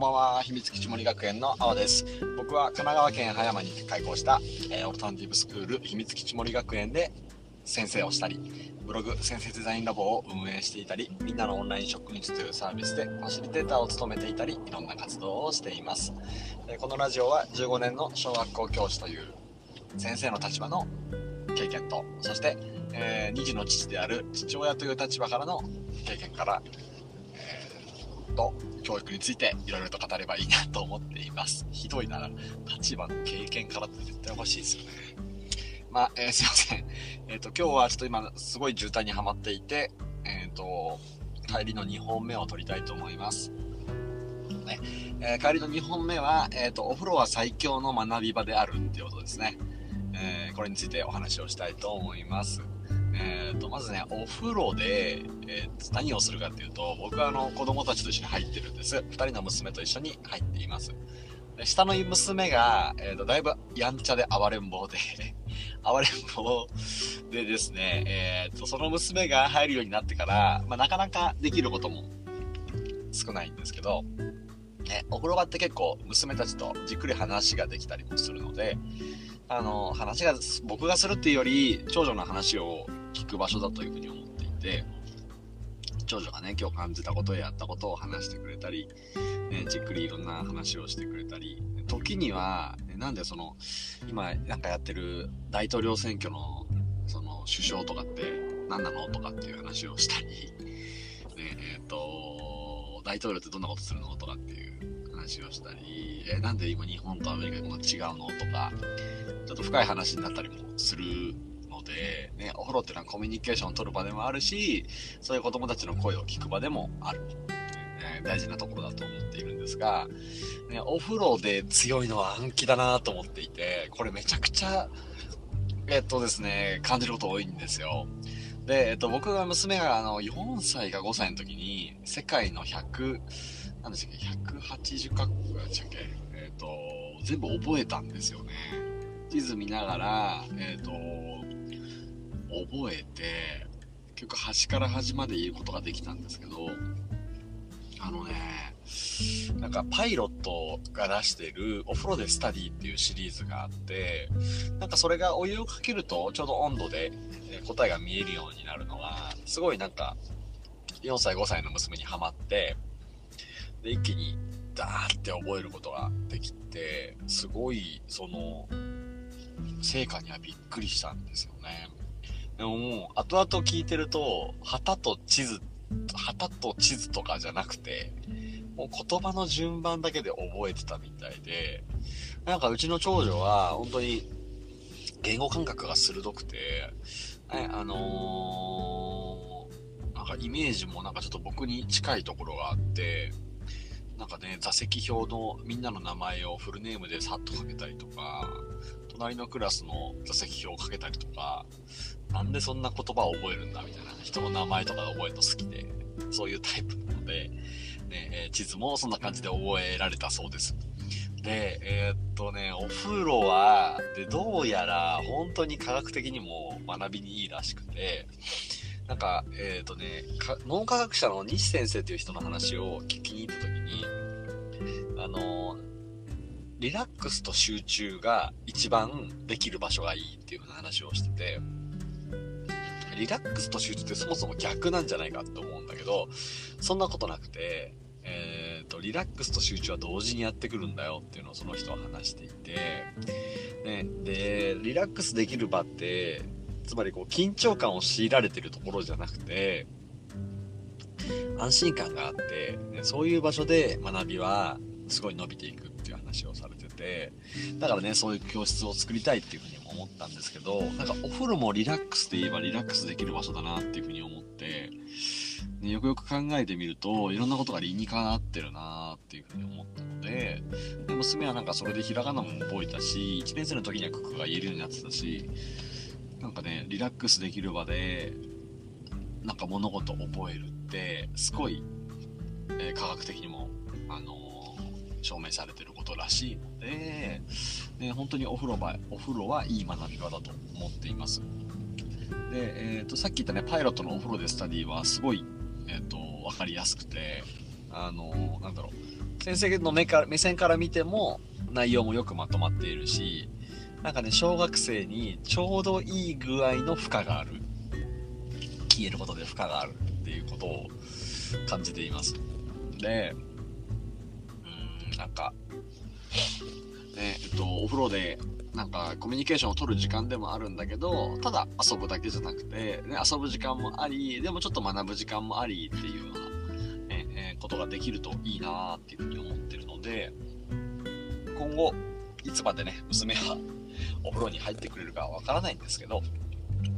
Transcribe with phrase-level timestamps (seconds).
[0.00, 0.42] んばんは。
[0.42, 2.06] 秘密基地森学園の青です。
[2.34, 7.12] 僕は神奈川県葉山に開校した、えー、オルタナティブスクール秘密基地森学園で
[7.66, 8.40] 先生をしたり
[8.86, 16.14] ブログ先生デザインラボを運営していたりみんなのオンライン職員室というサービスでファシリテーターを務めていたりいろんな活動をしています、
[16.66, 19.34] えー、このラジオは15年の小学校教師という
[19.98, 20.86] 先生の立場の
[21.54, 22.56] 経験とそして、
[22.94, 25.60] えー、2児の父である父親という立場からの
[26.06, 26.62] 経験から、
[28.34, 31.66] と教育についていろいろと語ればいいなと思っています。
[31.72, 32.30] ひどいな、
[32.66, 34.88] 立場の経験からって絶対欲しいですよね。
[35.90, 36.84] まあ、えー、すいません。
[37.28, 39.90] えっ、ー、と、今日はちょっと今、すごい渋滞にはまっていて、
[40.24, 41.00] えっ、ー、と、
[41.46, 43.50] 帰りの2本目を取りたいと思います。
[43.50, 44.78] ね
[45.20, 49.58] え帰りの2本目は、えっと、お風呂は最強の学び場であるっていうことですね。
[50.14, 52.62] えこれについてお話をしたいと思います。
[53.14, 58.96] えーと、まずね、お風呂で、えー、何をするかっていうと、僕はあの子供たちと一緒に入ってるんです。
[58.96, 60.94] 2人の娘と一緒に入っています。
[61.56, 64.96] で下の娘が、えーと、だいぶやんちゃで暴れん坊で
[65.84, 66.66] 暴れん坊
[67.30, 72.04] でですね、えーと、その娘が入るようになってから、まあ、なかなかできることも
[73.12, 74.04] 少ないんですけど、
[74.88, 78.78] ね、お風呂場って結構娘たちとじっくり話ができたりもするので、
[79.48, 84.84] あの、話が、僕がするっていうより、長女の話を聞く場所だというふうに思っていて、
[86.06, 88.88] 長女がね、今日感じたことやったことを話してくれたり、
[89.50, 93.56] ね、じっくりいろんな話をしてくれたり、時には、なんでその、
[94.08, 96.66] 今なんかやってる大統領選挙の、
[97.06, 98.22] その、首相とかって
[98.68, 100.32] 何なのとかっていう話をしたり、ね、
[101.36, 108.72] えっ、ー、と、大統領ってどんなことするのとかっていう話をしたり、えー、なんで今日本とアメリカが違うのとか、
[109.46, 111.04] ちょっと深い話になったりもする
[111.80, 114.84] ので、ね、お風呂っていうのはコミュニケーションを取る場でもあるし、
[115.20, 117.20] そういう子供たちの声を聞く場でもある。
[117.20, 120.08] ね、大事なところだと思っているんですが、
[120.68, 124.88] ね、お風呂で強いのは暗記だなと思っていて、これめちゃくちゃ、
[125.86, 128.06] えっとですね、感じること多いんですよ。
[128.66, 133.20] で、えっと、僕が娘があの4歳か5歳の時に、世界の100、
[133.82, 135.98] 何でしたっけ、180カ国でしたっけ、
[136.34, 136.68] えっと、
[137.24, 138.52] 全部覚えたんですよね。
[139.30, 140.90] 地図見ながら、えっ、と、
[142.50, 143.66] 覚えて、
[144.14, 146.70] 結局端から端まで言うことができたんですけど、
[148.00, 148.74] あのね、
[149.60, 154.28] なんかパイロットが出してるお風呂でスタディっていうシリーズがあって、
[154.78, 157.12] なんかそれがお湯をかけるとちょうど温度で
[157.66, 160.16] 答えが見えるようになるのが、すごいなんか
[161.02, 162.76] 4歳5歳の娘にはまって、
[163.82, 164.36] で、一気に
[164.74, 168.66] ダーって覚えることができて、すごいその
[169.82, 171.88] 成果にはびっくりしたんですよね。
[172.60, 175.62] でももう、後々聞いてると、旗と地図、
[176.14, 178.12] 旗と地図とかじゃなくて、
[178.76, 181.82] もう言葉の順番だけで覚えてたみたいで、
[182.44, 184.28] なんかうちの長女は本当に
[185.22, 186.58] 言語感覚が鋭くて、
[187.50, 193.32] ね、あのー、なんかイメージもなんかちょっと僕に近いところがあって、
[194.18, 198.50] なんかね、座席表のみんなの名前をフルネームでさっとかけたりとか、
[199.08, 201.66] 隣のクラスの座席表をかけたりとか、
[202.32, 205.86] なんでそんな言葉を覚えるんだみたいな、人の名前とか覚えるの好きで、
[206.30, 207.50] そういうタイプなので、
[208.08, 210.76] ね、地図もそんな感じで覚えられたそうです。
[211.42, 218.26] で、えー、っとね、お風呂は、で、どうやら本当に科学的にも学びにいいらしくて、
[219.08, 220.22] なんか、えー、っとね、
[220.66, 224.04] 脳科学者の西先生という人の話を聞きに行った時に、
[225.18, 225.76] あの
[226.78, 231.60] リラックスと集中が一番できる場所がいいっていう話をしてて、
[233.20, 236.28] リラックスと集中ってそもそも逆なんじゃないかって思うんだけど、
[236.80, 242.76] そんなことなくて、えっ、ー、と、リラックスと集中は同時にやってくるんだよっていうのをその人は話していて、
[243.84, 246.40] ね、で、リラックスできる場って、
[246.86, 249.86] つまりこう緊張感を強いられてるところじゃなくて、
[251.58, 254.78] 安心感があって、ね、そういう場所で学びは
[255.08, 257.32] すごい伸びていくていう話をされてて、
[257.78, 264.90] だからね、そういう教室を作りたいっていうふうにも思ったんですけど、なんかお風呂もリラックスで言えばリラックスできる場所だなっていうふうに思って、
[265.80, 270.62] ね、よくよく考えてみると、いろんなことが理にかなってるなっていうふうに思ったので、
[271.06, 275.48] で娘はなんかそれでひらがなも覚えたし、1年生の時にはククが言えるようになってたし、
[276.40, 278.32] なんかね、リラックスできる場で、
[279.42, 281.82] なんか物事を覚えるって、すごい、
[282.78, 283.68] えー、科学的にも、
[284.08, 284.40] あの
[285.22, 287.42] 証明されてることらしいので、
[287.98, 291.40] ね、本当にお風呂場お風呂はいい学び場だと思っています。
[291.40, 295.44] で、えーと、さっき言ったね、パイロットのお風呂でスタディはすごい、
[295.88, 296.16] えーと、
[296.48, 297.44] 分かりやすくて、
[297.92, 301.40] あのなんだろう、先生の目から目線から見ても
[301.72, 303.48] 内容もよくまとまっているし
[304.02, 307.52] なんかね小学生にちょうどいい具合の負荷がある
[308.88, 310.86] 消えることで負荷があるっていうことを
[311.68, 312.34] 感じています
[312.98, 313.34] で
[314.64, 315.52] うんなんか
[317.16, 318.38] ねえっとお風呂で
[318.74, 326.48] なんかコミュニケーションを取る時間でもあるんだけどただ遊ぶだけじゃなくて、ね、遊ぶ時間もありでもちょっと学ぶ時間もありっていうような、
[327.08, 330.32] ねえ、ことができるといいなっていうふうに思ってるので
[331.58, 331.92] 今後
[332.44, 333.58] いつまでね娘は
[334.24, 336.22] お風呂に入ってくれるかわからないんですけど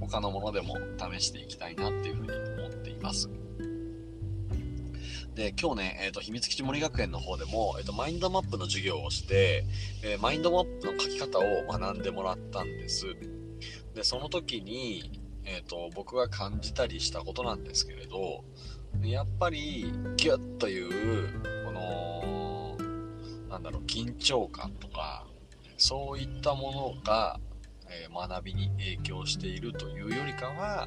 [0.01, 3.29] 他のものでも試していきたいなっていうふうに思っています。
[5.35, 9.65] で、今日ね、えっ、ー、と、秘密基地森学園の方でも、えっ、ー、と、マインドマップの授業をして、
[10.03, 13.07] えー、マインドマップの書き方を学んでもらったんです。
[13.95, 18.45] で、その時に、えっ、と、僕が感じたりしたことなんですけれど、
[19.03, 21.33] やっぱり、ギュッという、
[21.65, 22.77] この、
[23.49, 25.27] なんだろう、緊張感とか、
[25.79, 27.41] そういったものが、
[27.89, 30.87] え学びに影響しているというよりかは、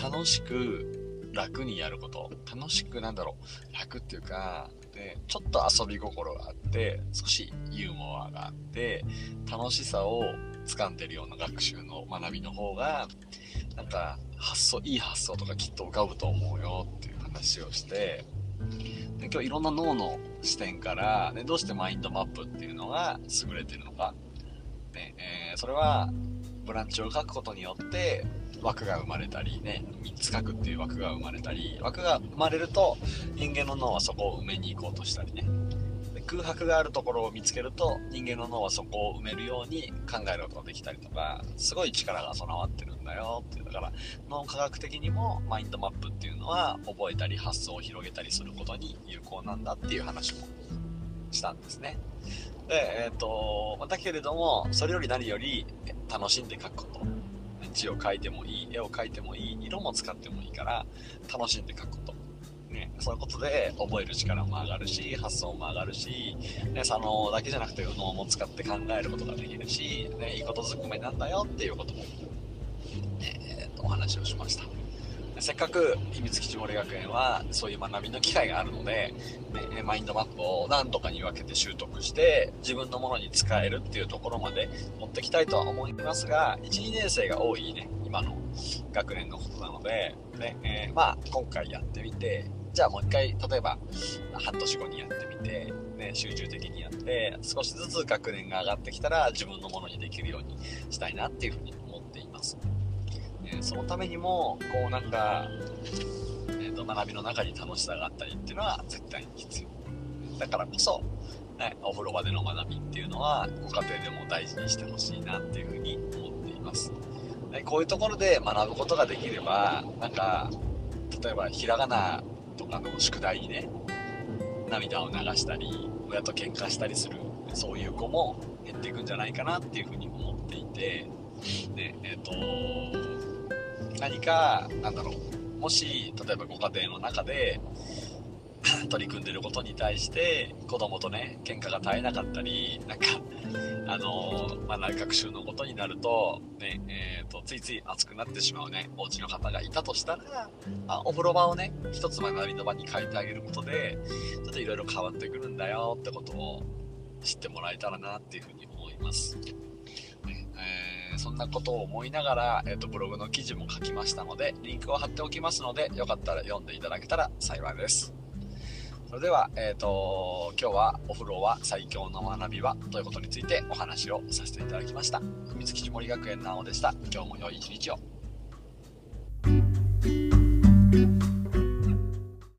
[0.00, 1.01] 楽しく
[1.32, 2.30] 楽にやること。
[2.54, 3.74] 楽しくなんだろう。
[3.74, 9.04] 楽っていうかでちょっと遊び心があって少しユーモアがあって
[9.50, 10.22] 楽しさを
[10.66, 13.08] 掴んでるような学習の学びの方が
[13.76, 18.24] なんか発想いい発想とかきっと浮かぶと思うよっていう話をして
[19.18, 24.14] で今日いろんな脳の視点から、ね、どうしてマインドマップっていうのが優れてるのか、
[24.92, 25.14] ね
[25.50, 26.10] えー、それは
[26.64, 28.24] ブランチを書くことによって
[28.62, 32.96] 枠が生まれたりね3つ書くっていう枠が生まれたり枠が生まれると
[33.34, 35.44] 人間の脳はそこを埋めに行こうとしたりね。
[36.26, 43.92] 空白があるところを見つけると人間の脳はそこを埋めるように考えることができたりとかすごい力が備わってるんだよっていうだから
[44.30, 50.46] 脳科学的にもマインドマップっていうのは覚えたり発想を広げたりすることに有効なんだっていう話も
[51.30, 51.98] したんですね。
[52.72, 55.66] でえっ、ー、とだけれどもそれより何より
[56.10, 57.02] 楽しんで書くこと
[57.72, 60.86] 字を描いてもいい、絵を描いてもいい、色も使ってもいいから、
[61.32, 62.14] 楽しんで描くこと。
[62.70, 66.36] ね、そういうことで覚える力も上がるし、発想も上がるし、
[66.72, 72.06] ね、そのだけじゃなくて脳も使って考えることができるし、ね、いいことずくめなんだよっていうことも、ね
[73.60, 74.64] えー、とお話をしました。
[75.42, 79.12] せっかく秘密基地森学園はそういう学びの機会があるので、
[79.74, 88.38] ね、マインドマップを何とかに分けて習得して自分のものに使えるっていうところまで持ってきたいとは思いますが12年生が多いね今の
[88.92, 93.78] 学年のことなので、ねえー、まあ今回やってみてじゃあもう一回例えば
[94.34, 100.56] 半年後にやってみて、ね、集中的にやって少しずつ学年が上がってきたら自分のものにできるように
[100.88, 102.56] したいなっていうふうに思っています。
[103.60, 105.48] そのためにもこうなんか、
[106.48, 110.38] えーと、学びの中に楽しさがあったりっていうのは絶対に必要。
[110.38, 111.02] だからこそ、
[111.58, 116.90] ね、お風呂場での学びっていうのはご家庭でも大事にしてほしいなっていうふうに思っています、
[117.50, 120.50] ね、こういうところで学ぶことができればなんか
[121.22, 122.22] 例えばひらがな
[122.56, 123.68] とかの宿題にね
[124.68, 127.16] 涙を流したり親と喧嘩したりする
[127.54, 131.06] そういう子も減っていくんじゃないかなっていうふうに思っていて
[131.74, 133.21] でえっ、ー、と
[134.00, 137.60] 何かなんだろうもし例えばご家庭の中で
[138.88, 143.06] 取り組んでることに対して子供とね喧嘩が絶えなかったりなんか
[143.86, 150.48] あのまあ、学習のことになると,、ねえーと、ついつい熱くなってしまうねお家の方がいたとしたら、
[150.86, 153.98] まあ、お風呂場をね一つ学びの場に変えてあげることで
[154.44, 156.62] ちょっといろいろ変わってくるんだよってことを
[157.22, 159.36] 知ってもらえたらなっていうふうに思います。
[159.36, 159.52] ね
[160.56, 168.14] えーそんなことを思いながら、えーと、ブログの記事も書きましたので、リンクを貼っておきますので、よかったら読んでいただけたら幸いです。
[169.08, 175.20] それでは、えーと、今日はお風呂は最強の学びはということについてお話をさせていただきました。
[175.50, 176.94] 秘密基地森学園なおでした。
[177.12, 177.98] 今日も良い一日を。